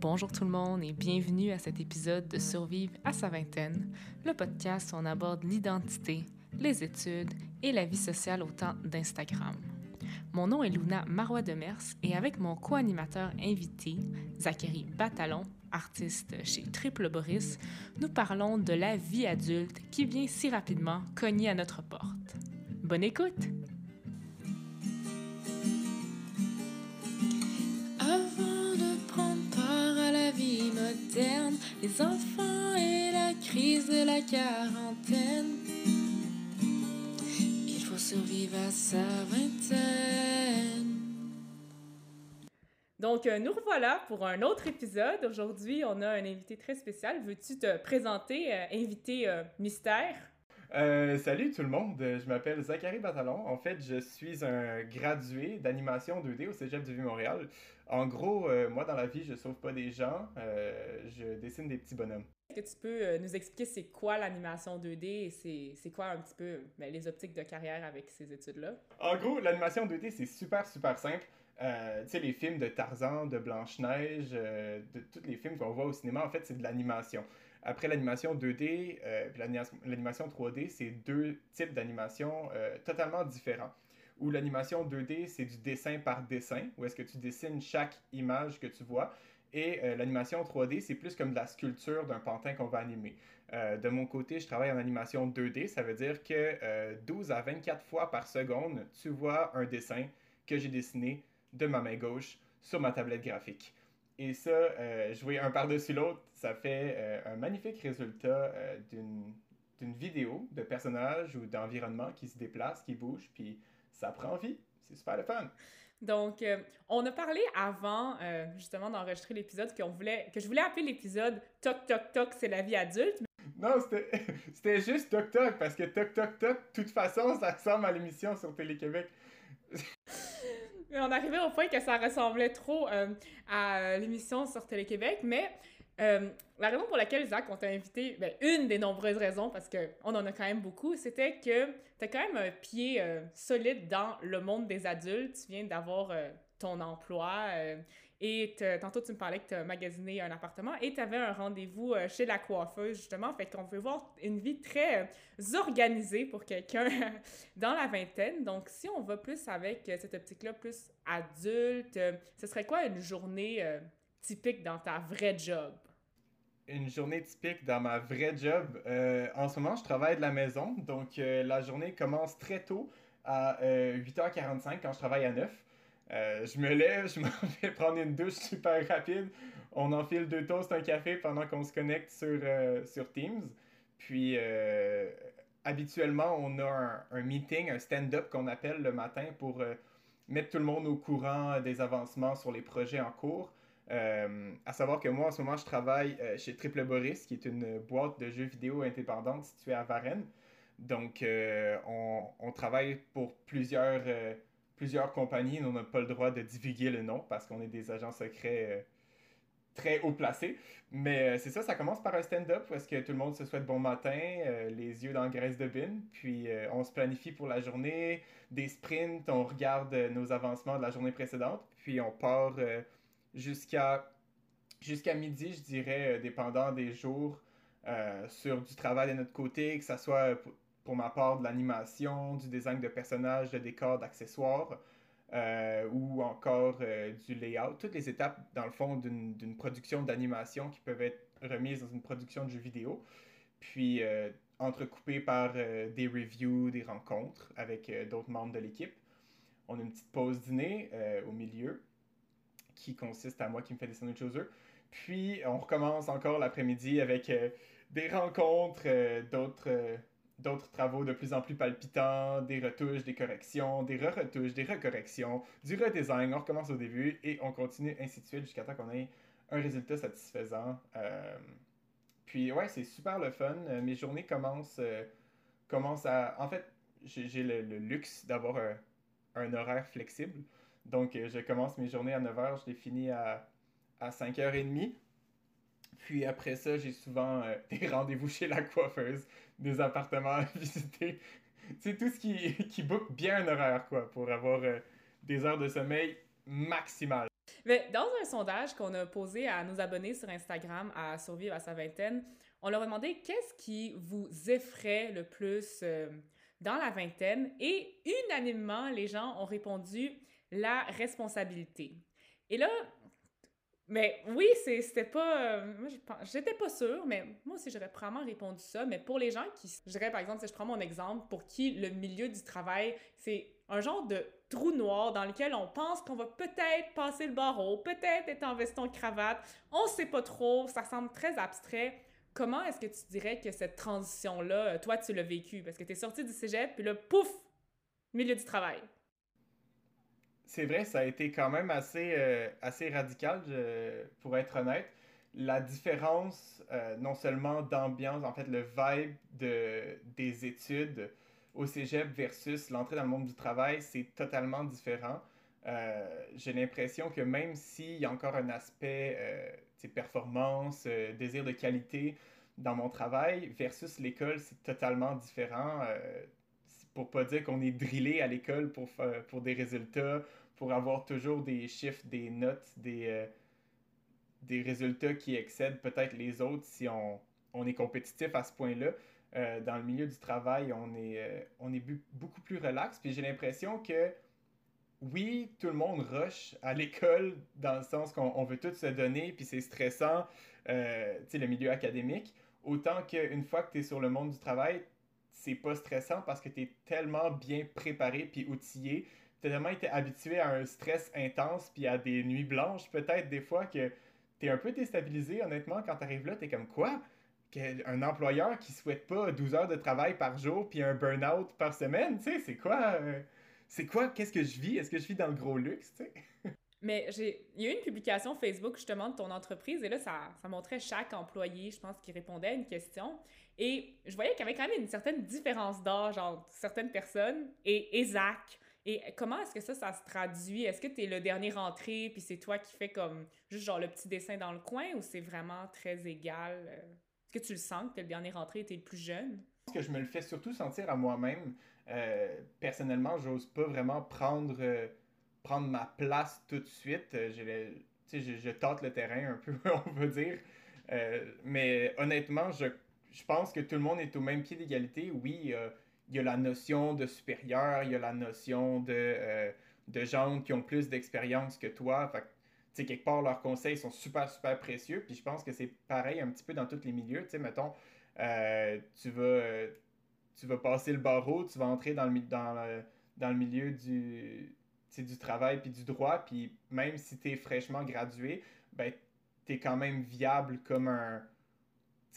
[0.00, 3.92] Bonjour tout le monde et bienvenue à cet épisode de Survivre à sa vingtaine,
[4.24, 6.24] le podcast où on aborde l'identité,
[6.58, 9.54] les études et la vie sociale au temps d'Instagram.
[10.32, 13.98] Mon nom est Luna Marois Demers et avec mon co-animateur invité,
[14.38, 17.58] Zachary Batalon, artiste chez Triple Boris,
[18.00, 22.36] nous parlons de la vie adulte qui vient si rapidement cogner à notre porte.
[22.82, 23.59] Bonne écoute!
[31.90, 35.56] Les enfants et la crise de la quarantaine,
[37.66, 40.96] il faut survivre à sa vingtaine.
[42.98, 45.24] Donc, euh, nous revoilà pour un autre épisode.
[45.24, 47.22] Aujourd'hui, on a un invité très spécial.
[47.24, 50.14] Veux-tu te présenter, euh, invité euh, mystère?
[50.74, 53.44] Euh, salut tout le monde, je m'appelle Zachary Batalon.
[53.46, 57.48] En fait, je suis un gradué d'animation 2D au Cégep du Vieux-Montréal.
[57.88, 61.66] En gros, euh, moi dans la vie, je sauve pas des gens, euh, je dessine
[61.66, 62.24] des petits bonhommes.
[62.54, 66.18] Est-ce que tu peux nous expliquer c'est quoi l'animation 2D et c'est c'est quoi un
[66.18, 68.74] petit peu ben, les optiques de carrière avec ces études-là?
[69.00, 71.26] En gros, l'animation 2D, c'est super, super simple.
[71.62, 75.70] Euh, tu sais, les films de Tarzan, de Blanche-Neige, euh, de tous les films qu'on
[75.70, 77.22] voit au cinéma, en fait, c'est de l'animation.
[77.62, 79.28] Après l'animation 2D, euh,
[79.84, 83.72] l'animation 3D, c'est deux types d'animation euh, totalement différents.
[84.18, 88.60] Où l'animation 2D, c'est du dessin par dessin, où est-ce que tu dessines chaque image
[88.60, 89.14] que tu vois.
[89.52, 93.16] Et euh, l'animation 3D, c'est plus comme de la sculpture d'un pantin qu'on va animer.
[93.52, 97.40] De mon côté, je travaille en animation 2D, ça veut dire que euh, 12 à
[97.40, 100.06] 24 fois par seconde, tu vois un dessin
[100.46, 103.74] que j'ai dessiné de ma main gauche sur ma tablette graphique.
[104.22, 109.32] Et ça, euh, jouer un par-dessus l'autre, ça fait euh, un magnifique résultat euh, d'une
[109.80, 113.58] d'une vidéo de personnages ou d'environnement qui se déplacent, qui bougent, puis
[113.90, 114.58] ça prend vie.
[114.86, 115.50] C'est super le fun.
[116.02, 116.58] Donc, euh,
[116.90, 118.18] on a parlé avant,
[118.58, 122.60] justement, d'enregistrer l'épisode qu'on voulait, que je voulais appeler l'épisode Toc Toc Toc, c'est la
[122.60, 123.22] vie adulte.
[123.56, 124.10] Non, c'était
[124.52, 127.92] c'était juste Toc Toc, parce que Toc Toc Toc, de toute façon, ça ressemble à
[127.92, 129.08] l'émission sur Télé-Québec.
[130.92, 133.06] On arrivait au point que ça ressemblait trop euh,
[133.48, 135.50] à euh, l'émission sur Télé-Québec, mais
[136.00, 136.28] euh,
[136.58, 140.14] la raison pour laquelle, Zach, on t'a invité, ben, une des nombreuses raisons, parce qu'on
[140.14, 143.02] en a quand même beaucoup, c'était que tu as quand même un pied
[143.34, 145.36] solide dans le monde des adultes.
[145.46, 146.12] Tu viens d'avoir
[146.58, 147.46] ton emploi
[148.20, 151.32] et tantôt tu me parlais que tu as magasiné un appartement et tu avais un
[151.32, 153.32] rendez-vous euh, chez la coiffeuse, justement.
[153.34, 156.88] Fait qu'on peut voir une vie très euh, organisée pour quelqu'un
[157.56, 158.44] dans la vingtaine.
[158.44, 161.98] Donc, si on va plus avec euh, cette optique-là, plus adulte,
[162.36, 163.64] ce serait quoi une journée
[164.20, 165.72] typique dans ta vraie job?
[166.68, 168.80] Une journée typique dans ma vraie job.
[169.34, 172.92] En ce moment, je travaille de la maison, donc la journée commence très tôt
[173.24, 175.50] à euh, 8h45 quand je travaille à 9.
[176.12, 177.28] Euh, je me lève, je m'en
[177.62, 179.28] vais prendre une douche super rapide.
[179.72, 182.82] On enfile deux toasts, un café pendant qu'on se connecte sur, euh,
[183.14, 183.48] Teams.
[183.98, 185.08] Puis, euh,
[185.64, 189.62] habituellement, on a un, meeting, un stand-up qu'on appelle le matin pour
[190.26, 193.52] mettre tout le monde au courant des avancements sur les projets en cours.
[193.90, 197.78] À savoir que moi, en ce moment, je travaille chez Triple Boris, qui est une
[197.80, 200.24] boîte de jeux vidéo indépendante située à Varennes.
[200.78, 201.22] Donc,
[201.86, 204.02] on, travaille pour plusieurs,
[204.80, 205.60] plusieurs compagnies.
[205.62, 208.66] On n'a pas le droit de divulguer le nom parce qu'on est des agents secrets
[208.70, 208.80] euh,
[209.74, 210.56] très haut placés.
[210.90, 213.36] Mais euh, c'est ça, ça commence par un stand-up où est-ce que tout le monde
[213.36, 216.00] se souhaite bon matin, euh, les yeux dans la graisse de bine.
[216.12, 220.90] Puis, on se planifie pour la journée, des sprints, on regarde nos avancements de la
[220.90, 221.60] journée précédente.
[221.76, 222.56] Puis, on part...
[223.34, 224.10] jusqu'à
[224.80, 227.38] jusqu'à midi, je dirais, dépendant des jours,
[228.28, 230.38] sur du travail de notre côté, que ce soit
[230.90, 234.76] pour, ma part de l'animation, du design de personnages, de décors, d'accessoires,
[235.32, 237.74] euh, ou encore euh, du layout.
[237.78, 242.02] Toutes les étapes, dans le fond, d'une production d'animation qui peuvent être remises dans une
[242.02, 243.04] production de jeux vidéo,
[243.60, 248.92] puis euh, entrecoupées par des reviews, des rencontres avec d'autres membres de l'équipe.
[249.68, 250.90] On a une petite pause dîner
[251.26, 251.84] au milieu
[252.74, 254.40] qui consiste à moi qui me fait des sandwichs aux.
[254.90, 257.30] Puis on recommence encore l'après-midi avec
[257.92, 258.82] des rencontres,
[259.30, 259.70] d'autres
[260.42, 265.42] d'autres travaux de plus en plus palpitants, des retouches, des corrections, des re-retouches, des recorrections,
[265.64, 266.32] du redesign.
[266.34, 269.08] On recommence au début et on continue ainsi de suite jusqu'à temps qu'on ait
[269.50, 270.78] un résultat satisfaisant.
[270.96, 271.38] Euh,
[272.26, 273.56] puis ouais, c'est super le fun.
[273.68, 275.04] Euh, Mes journées commencent, euh,
[276.04, 276.36] à...
[276.38, 276.64] En fait,
[277.04, 278.76] j'ai le, luxe d'avoir un,
[279.34, 280.44] un horaire flexible.
[280.86, 283.48] Donc, euh, je commence mes journées à 9h, je les finis à,
[284.00, 284.92] à 5h30.
[285.98, 289.26] Puis après ça, j'ai souvent euh, des rendez-vous chez la coiffeuse,
[289.60, 291.20] des appartements à visiter.
[291.78, 294.80] C'est tout ce qui, qui book bien un horaire, quoi, pour avoir euh,
[295.22, 296.16] des heures de sommeil
[296.46, 297.28] maximales.
[297.64, 301.60] Mais dans un sondage qu'on a posé à nos abonnés sur Instagram à Survivre à
[301.60, 302.24] sa vingtaine,
[302.62, 306.08] on leur a demandé qu'est-ce qui vous effraie le plus euh,
[306.60, 310.12] dans la vingtaine et unanimement, les gens ont répondu
[310.50, 311.96] la responsabilité.
[312.50, 312.68] Et là,
[313.90, 315.56] mais oui, c'était pas.
[315.56, 315.88] Euh, moi,
[316.22, 318.86] j'étais pas sûre, mais moi aussi, j'aurais probablement répondu ça.
[318.86, 319.68] Mais pour les gens qui.
[319.84, 322.94] Je dirais, par exemple, si je prends mon exemple, pour qui le milieu du travail,
[323.16, 327.32] c'est un genre de trou noir dans lequel on pense qu'on va peut-être passer le
[327.32, 329.38] barreau, peut-être être en veston cravate,
[329.72, 331.98] on sait pas trop, ça semble très abstrait.
[332.32, 335.64] Comment est-ce que tu dirais que cette transition-là, toi, tu l'as vécue?
[335.64, 337.28] Parce que tu es sorti du cégep, puis là, pouf,
[338.12, 338.80] milieu du travail
[340.50, 343.40] c'est vrai, ça a été quand même assez, euh, assez radical,
[344.20, 344.90] pour être honnête.
[345.32, 351.08] La différence, euh, non seulement d'ambiance, en fait, le vibe de, des études
[351.54, 355.20] au cégep versus l'entrée dans le monde du travail, c'est totalement différent.
[355.66, 356.04] Euh,
[356.34, 359.16] j'ai l'impression que même s'il y a encore un aspect
[359.94, 360.84] performance,
[361.16, 362.16] désir de qualité
[362.58, 365.84] dans mon travail, versus l'école, c'est totalement différent
[366.92, 368.88] pour pas dire qu'on est drillé à l'école pour,
[369.28, 370.22] pour des résultats
[370.60, 373.26] pour avoir toujours des chiffres, des notes, des, euh,
[374.42, 377.18] des résultats qui excèdent peut-être les autres si on,
[377.54, 378.90] on est compétitif à ce point-là.
[379.36, 382.98] Euh, dans le milieu du travail, on est, euh, on est beaucoup plus relax.
[382.98, 384.12] Puis j'ai l'impression que
[385.00, 389.32] oui, tout le monde rush à l'école dans le sens qu'on veut tout se donner,
[389.32, 390.26] puis c'est stressant,
[390.66, 392.34] sais, le milieu académique.
[392.64, 394.82] Autant qu'une fois que tu es sur le monde du travail,
[395.32, 399.06] c'est pas stressant parce que tu es tellement bien préparé puis outillé
[399.40, 403.40] t'as tellement été habitué à un stress intense puis à des nuits blanches, peut-être des
[403.40, 403.90] fois que
[404.38, 407.00] t'es un peu déstabilisé, honnêtement, quand t'arrives là, t'es comme quoi?
[407.86, 411.74] Un employeur qui souhaite pas 12 heures de travail par jour puis un burn-out par
[411.74, 412.94] semaine, tu sais, c'est quoi?
[413.00, 413.20] Euh,
[413.66, 414.08] c'est quoi?
[414.08, 414.78] Qu'est-ce que je vis?
[414.78, 416.12] Est-ce que je vis dans le gros luxe, tu sais?
[416.82, 417.08] Mais
[417.56, 420.48] il y a eu une publication Facebook justement de ton entreprise et là, ça, ça
[420.48, 423.18] montrait chaque employé, je pense, qui répondait à une question.
[423.58, 427.50] Et je voyais qu'il y avait quand même une certaine différence d'âge entre certaines personnes
[427.66, 428.58] et Isaac.
[428.86, 430.64] Et comment est-ce que ça, ça se traduit?
[430.64, 433.78] Est-ce que tu es le dernier rentré, puis c'est toi qui fais comme juste genre
[433.78, 436.54] le petit dessin dans le coin, ou c'est vraiment très égal?
[436.66, 439.42] Est-ce que tu le sens que le dernier rentré était le plus jeune?
[439.72, 441.54] Que je me le fais surtout sentir à moi-même.
[441.88, 444.88] Euh, personnellement, j'ose pas vraiment prendre, euh,
[445.42, 447.14] prendre ma place tout de suite.
[447.14, 448.48] Euh, je, je,
[448.82, 449.54] le terrain un peu,
[449.86, 450.38] on veut dire.
[451.44, 452.66] mais honnêtement, je,
[453.10, 455.10] je pense que tout le monde est au même pied d'égalité.
[455.10, 455.54] Oui,
[456.10, 459.52] il y a la notion de supérieur, il y a la notion de, euh,
[459.88, 462.08] de gens qui ont plus d'expérience que toi.
[462.08, 462.26] Fait tu
[462.82, 465.02] sais, quelque part, leurs conseils sont super, super précieux.
[465.04, 467.22] Puis je pense que c'est pareil un petit peu dans tous les milieux.
[467.24, 467.72] Tu sais, mettons,
[468.18, 469.66] euh, tu, vas,
[470.36, 472.82] tu vas passer le barreau, tu vas entrer dans le, dans
[473.16, 474.54] dans le milieu du,
[474.98, 476.24] du travail puis du droit.
[476.24, 478.42] Puis même si tu es fraîchement gradué,
[478.72, 478.92] ben,
[479.46, 481.22] tu es quand même viable comme un,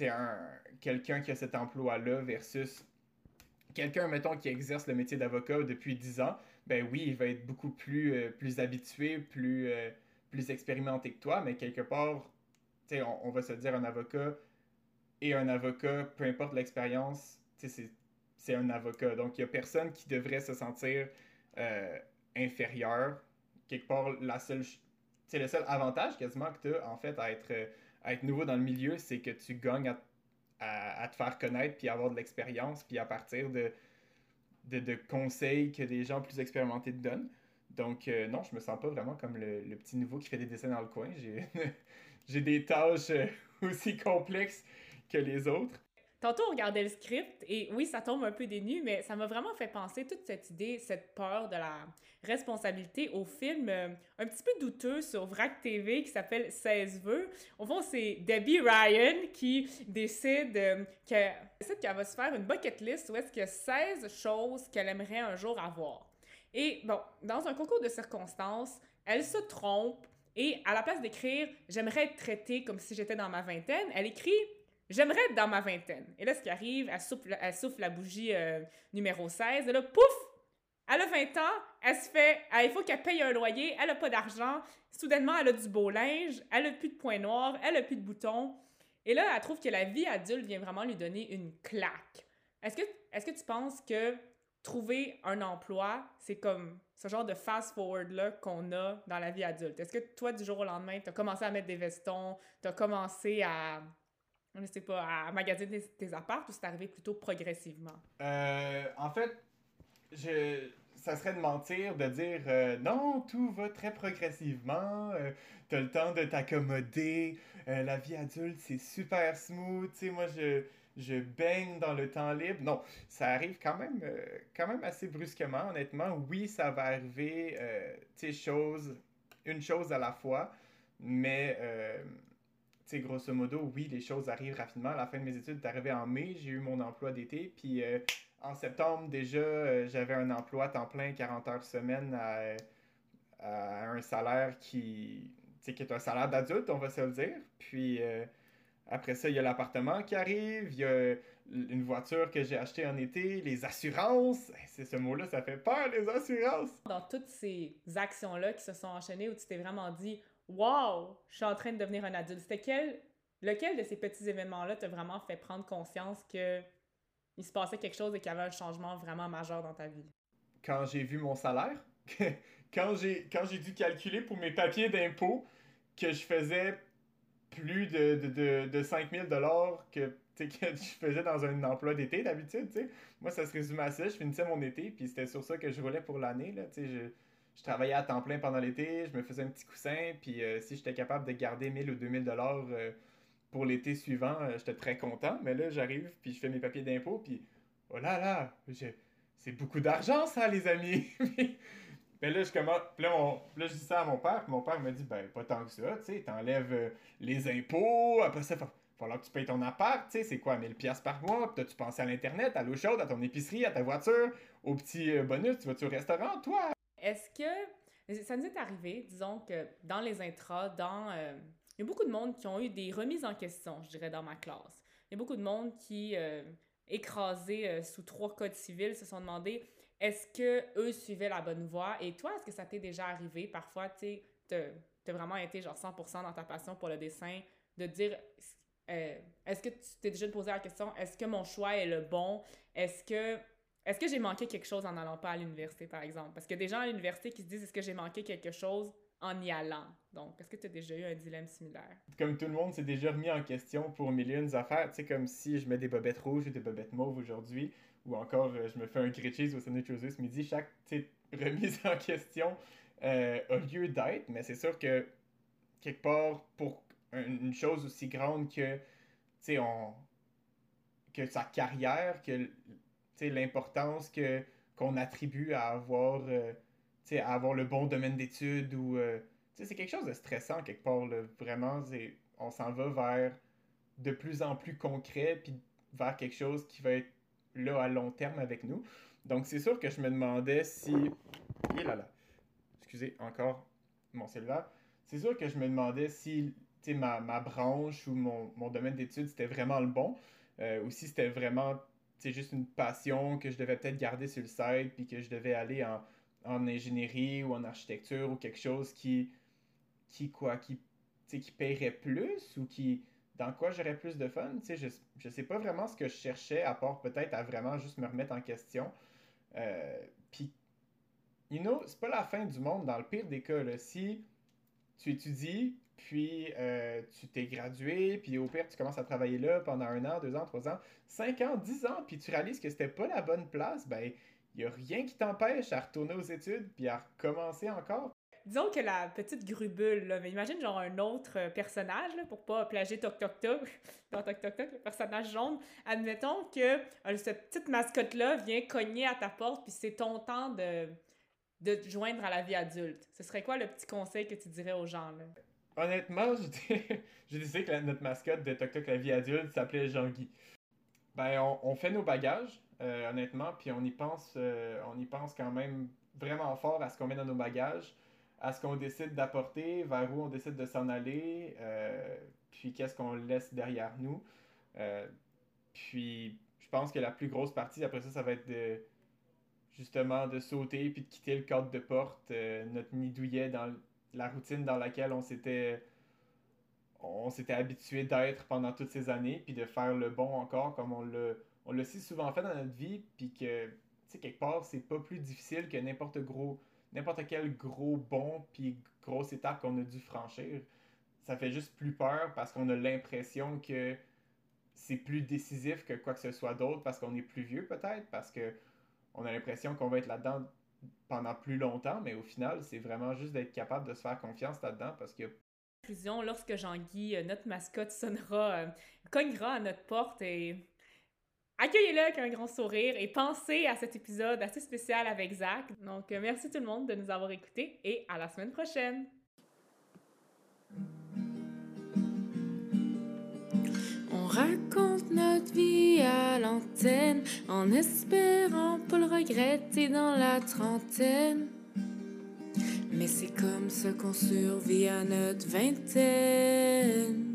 [0.02, 0.38] un
[0.80, 2.86] quelqu'un qui a cet emploi-là versus
[3.74, 6.38] quelqu'un, mettons, qui exerce le métier d'avocat depuis 10 ans,
[6.68, 9.90] ben oui, il va être beaucoup plus, euh, plus habitué, plus, euh,
[10.32, 12.24] plus expérimenté que toi, mais quelque part,
[12.88, 14.36] tu sais, on, va se dire un avocat
[15.22, 17.90] et un avocat, peu importe l'expérience, tu sais,
[18.38, 19.16] c'est un avocat.
[19.16, 21.08] Donc, il n'y a personne qui devrait se sentir
[21.58, 22.00] euh,
[22.36, 23.22] inférieur.
[23.68, 24.64] Quelque part, la seule,
[25.34, 27.54] le seul avantage quasiment que tu as, en fait, à être,
[28.04, 30.02] à être nouveau dans le milieu, c'est que tu gagnes à
[30.60, 33.72] à, te faire connaître, puis avoir de l'expérience, puis à partir de,
[34.66, 37.30] de, conseils que des gens plus expérimentés te donnent.
[37.72, 40.38] Donc, euh, non, je me sens pas vraiment comme le, le, petit nouveau qui fait
[40.38, 41.10] des dessins dans le coin.
[42.28, 43.26] J'ai des tâches euh,
[43.62, 44.64] aussi complexes
[45.10, 45.80] que les autres.
[46.24, 49.14] Tantôt, on regardait le script et oui, ça tombe un peu des nues, mais ça
[49.14, 51.74] m'a vraiment fait penser toute cette idée, cette peur de la
[52.24, 57.30] responsabilité au film euh, un petit peu douteux sur VRAC TV qui s'appelle 16 vœux.
[57.60, 61.36] Au fond, c'est Debbie Ryan qui décide euh, qu'elle
[61.94, 65.20] va se faire une bucket list où est-ce qu'il y a 16 choses qu'elle aimerait
[65.20, 66.10] un jour avoir.
[66.54, 71.50] Et bon, dans un concours de circonstances, elle se trompe et à la place d'écrire
[71.68, 74.32] J'aimerais être traitée comme si j'étais dans ma vingtaine, elle écrit
[74.90, 76.14] J'aimerais être dans ma vingtaine.
[76.20, 79.68] Et là, ce qui arrive, elle souffle, elle souffle la bougie euh, numéro 16.
[79.68, 80.04] Et là, pouf!
[80.88, 82.42] Elle a 20 ans, elle se fait.
[82.62, 84.62] il faut qu'elle paye un loyer, elle n'a pas d'argent.
[84.92, 87.96] Soudainement, elle a du beau linge, elle n'a plus de points noirs, elle n'a plus
[87.96, 88.56] de boutons.
[89.06, 92.28] Et là, elle trouve que la vie adulte vient vraiment lui donner une claque.
[92.62, 94.16] Est-ce que, est que tu penses que
[94.62, 99.80] trouver un emploi, c'est comme ce genre de fast-forward-là qu'on a dans la vie adulte?
[99.80, 102.68] Est-ce que toi, du jour au lendemain, tu as commencé à mettre des vestons, tu
[102.68, 103.82] as commencé à
[104.62, 108.00] je sais pas, à magasiner tes, tes apparts ou c'est arrivé plutôt progressivement?
[108.22, 109.32] Euh, en fait,
[110.12, 115.32] je, ça serait de mentir de dire euh, non, tout va très progressivement, euh,
[115.70, 120.28] t'as le temps de t'accommoder, euh, la vie adulte c'est super smooth, tu sais, moi
[120.28, 120.64] je,
[120.96, 122.60] je baigne dans le temps libre.
[122.62, 124.00] Non, ça arrive quand même,
[124.56, 126.24] quand même assez brusquement, honnêtement.
[126.30, 127.58] Oui, ça va arriver,
[128.16, 128.96] tu sais, chose,
[129.46, 130.54] une chose à la fois,
[131.00, 131.58] mais
[132.86, 134.94] sais, grosso modo, oui, les choses arrivent rapidement.
[134.94, 137.84] La fin de mes études, c'est arrivé en mai, j'ai eu mon emploi d'été, puis
[138.44, 142.56] en septembre, déjà, euh, j'avais un emploi à temps plein, 40 heures semaine, à,
[143.46, 145.30] un salaire qui,
[145.62, 147.36] qui est un salaire d'adulte, on va se le dire.
[147.60, 148.26] Puis euh,
[148.88, 151.16] après ça, il y a l'appartement qui arrive, il y a
[151.52, 154.52] une voiture que j'ai achetée en été, les assurances.
[154.68, 156.70] C'est ce mot-là, ça fait peur, les assurances.
[156.86, 161.38] Dans toutes ces actions-là qui se sont enchaînées où tu t'es vraiment dit, wow, je
[161.38, 163.02] suis en train de devenir un adulte, c'était quel,
[163.42, 166.62] lequel de ces petits événements-là t'a vraiment fait prendre conscience que
[167.36, 169.88] il se passait quelque chose et qu'il y avait un changement vraiment majeur dans ta
[169.88, 170.06] vie?
[170.64, 171.84] Quand j'ai vu mon salaire,
[172.74, 175.46] quand j'ai quand j'ai dû calculer pour mes papiers d'impôt
[175.98, 176.78] que je faisais
[177.50, 182.24] plus de, de, de, de 5000 dollars que, que je faisais dans un emploi d'été
[182.24, 182.70] d'habitude.
[183.22, 184.06] Moi, ça se résumait à ça.
[184.06, 186.64] Je finissais mon été, puis c'était sur ça que je roulais pour l'année, là.
[186.76, 187.12] Je,
[187.56, 190.60] je travaillais à temps plein pendant l'été, je me faisais un petit coussin, puis euh,
[190.60, 192.92] si j'étais capable de garder 1000 ou 2000 dollars euh,
[193.52, 195.40] pour l'été suivant, euh, j'étais très content.
[195.44, 197.44] Mais là, j'arrive, puis je fais mes papiers d'impôt, puis
[197.90, 198.58] oh là là,
[199.38, 201.06] c'est beaucoup d'argent, ça, les amis.
[202.22, 203.10] mais là, je commence, là,
[203.56, 205.64] là, je dis ça à mon père, puis mon père me dit, ben, pas tant
[205.64, 209.46] que ça, tu sais, t'enlèves les impôts, après ça, il va falloir que tu payes
[209.46, 212.54] ton appart, tu sais, c'est quoi, 1000 pièces par mois, puis tu pensé à l'Internet,
[212.56, 214.32] à l'eau chaude, à ton épicerie, à ta voiture,
[214.64, 216.74] au petit bonus, tu vas-tu au restaurant, toi?
[217.04, 221.12] Est-ce que, ça nous est arrivé, disons que dans les intras, dans
[221.78, 224.10] il y a beaucoup de monde qui ont eu des remises en question, je dirais,
[224.10, 224.84] dans ma classe.
[225.10, 226.44] Il y a beaucoup de monde qui, euh,
[226.88, 229.64] écrasés euh, sous trois codes civils, se sont demandé
[230.00, 231.98] est-ce que eux suivaient la bonne voie?
[232.02, 235.76] Et toi, est-ce que ça t'est déjà arrivé parfois, tu sais, t'as vraiment été genre
[235.76, 237.42] 100% dans ta passion pour le dessin,
[237.78, 238.20] de dire
[238.90, 242.02] euh, est-ce que tu t'es déjà posé la question est-ce que mon choix est le
[242.02, 242.44] bon?
[242.76, 243.40] Est-ce que
[243.86, 246.32] est-ce que j'ai manqué quelque chose en n'allant pas à l'université, par exemple?
[246.34, 248.94] Parce que des gens à l'université qui se disent est-ce que j'ai manqué quelque chose
[249.22, 249.86] en y allant?
[250.14, 251.98] Donc, est-ce que tu as déjà eu un dilemme similaire?
[252.18, 255.28] Comme tout le monde s'est déjà remis en question pour millions d'affaires, tu sais, comme
[255.28, 257.74] si je mets des bobettes rouges ou des bobettes mauves aujourd'hui,
[258.06, 260.70] ou encore euh, je me fais un grilled cheese au sandwich aux ce midi, chaque
[261.34, 262.56] remise en question
[263.04, 265.06] euh, a lieu d'être, mais c'est sûr que
[265.82, 268.82] quelque part, pour une chose aussi grande que, tu
[269.42, 269.94] sais, on...
[271.14, 272.50] que sa carrière, que,
[273.22, 274.44] l'importance que
[274.76, 276.22] qu'on attribue à avoir...
[276.28, 276.54] Euh,
[277.12, 278.98] à avoir le bon domaine d'études ou.
[278.98, 279.20] Euh,
[279.56, 281.06] c'est quelque chose de stressant quelque part.
[281.40, 281.84] Vraiment,
[282.40, 283.34] on s'en va vers
[284.00, 285.62] de plus en plus concret, puis
[285.94, 287.12] vers quelque chose qui va être
[287.54, 288.84] là à long terme avec nous.
[289.26, 290.96] Donc, c'est sûr que je me demandais si.
[291.78, 292.10] Et là là.
[292.80, 293.66] Excusez, encore
[294.14, 294.66] mon cellulaire.
[295.06, 296.54] C'est sûr que je me demandais si
[296.94, 300.18] ma, ma branche ou mon, mon domaine d'études c'était vraiment le bon,
[300.60, 301.80] euh, ou si c'était vraiment
[302.32, 305.54] juste une passion que je devais peut-être garder sur le site, puis que je devais
[305.54, 306.02] aller en,
[306.46, 309.32] en ingénierie ou en architecture ou quelque chose qui,
[310.10, 310.80] qui quoi, qui,
[311.28, 313.04] qui paierait plus ou qui,
[313.36, 314.54] dans quoi j'aurais plus de fun.
[314.68, 314.88] Je,
[315.18, 318.08] je sais pas vraiment ce que je cherchais, à part peut-être à vraiment juste me
[318.08, 318.92] remettre en question.
[319.56, 320.00] Euh,
[320.32, 320.54] Puis,
[321.50, 323.78] you know, c'est pas la fin du monde dans le pire des cas.
[323.78, 324.26] Si
[324.98, 329.60] tu étudies, puis euh, tu t'es gradué, puis au pire, tu commences à travailler là
[329.60, 332.70] pendant un an, deux ans, trois ans, cinq ans, dix ans, puis tu réalises que
[332.70, 334.12] c'était pas la bonne place, ben
[334.56, 338.16] il n'y a rien qui t'empêche à retourner aux études puis à recommencer encore.
[338.46, 342.44] Disons que la petite grubule, là, mais imagine genre un autre euh, personnage, là, pour
[342.44, 343.82] pas plager Toc Toc Toc,
[344.12, 345.60] dans Toc Toc Toc, le personnage jaune.
[345.86, 350.50] Admettons que euh, cette petite mascotte-là vient cogner à ta porte puis c'est ton temps
[350.50, 350.90] de,
[351.62, 353.08] de te joindre à la vie adulte.
[353.14, 355.26] Ce serait quoi le petit conseil que tu dirais aux gens, là?
[355.76, 356.36] Honnêtement,
[357.32, 360.30] je disais que notre mascotte de Toc Toc la vie adulte s'appelait Jean-Guy.
[361.16, 365.34] Ben, on, fait nos bagages, euh, honnêtement, puis on y pense, euh, on y pense
[365.36, 365.90] quand même
[366.20, 367.96] vraiment fort à ce qu'on met dans nos bagages,
[368.40, 372.18] à ce qu'on décide d'apporter, vers où on décide de s'en aller, euh,
[372.50, 374.24] puis qu'est-ce qu'on laisse derrière nous.
[375.74, 378.82] puis je pense que la plus grosse partie après ça, ça va être de
[379.78, 382.32] justement de sauter puis de quitter le cadre de porte,
[382.72, 383.72] notre nid douillet dans
[384.14, 385.82] la routine dans laquelle on s'était
[387.50, 391.34] habitué d'être pendant toutes ces années, puis de faire le bon encore comme on l'a
[391.66, 393.74] on l'a si souvent fait dans notre vie, puis que, tu
[394.08, 396.60] sais, quelque part, c'est pas plus difficile que n'importe gros
[396.94, 400.62] n'importe quel gros bon puis grosse étape qu'on a dû franchir.
[401.24, 403.96] Ça fait juste plus peur parce qu'on a l'impression que
[404.76, 408.08] c'est plus décisif que quoi que ce soit d'autre parce qu'on est plus vieux peut-être,
[408.12, 408.54] parce que
[409.14, 410.44] on a l'impression qu'on va être là-dedans
[411.08, 414.62] pendant plus longtemps, mais au final, c'est vraiment juste d'être capable de se faire confiance
[414.62, 415.30] là-dedans parce que
[415.84, 418.68] conclusion, lorsque Jean-Guy, euh, notre mascotte, sonnera, euh,
[419.12, 420.70] cognera à notre porte et
[421.58, 425.66] accueillez-le avec un grand sourire et pensez à cet épisode assez spécial avec Zach.
[425.82, 429.08] Donc, euh, merci tout le monde de nous avoir écoutés et à la semaine prochaine.
[434.34, 441.48] Raconte notre vie à l'antenne en espérant pas le regretter dans la trentaine.
[442.92, 447.33] Mais c'est comme ça qu'on survit à notre vingtaine.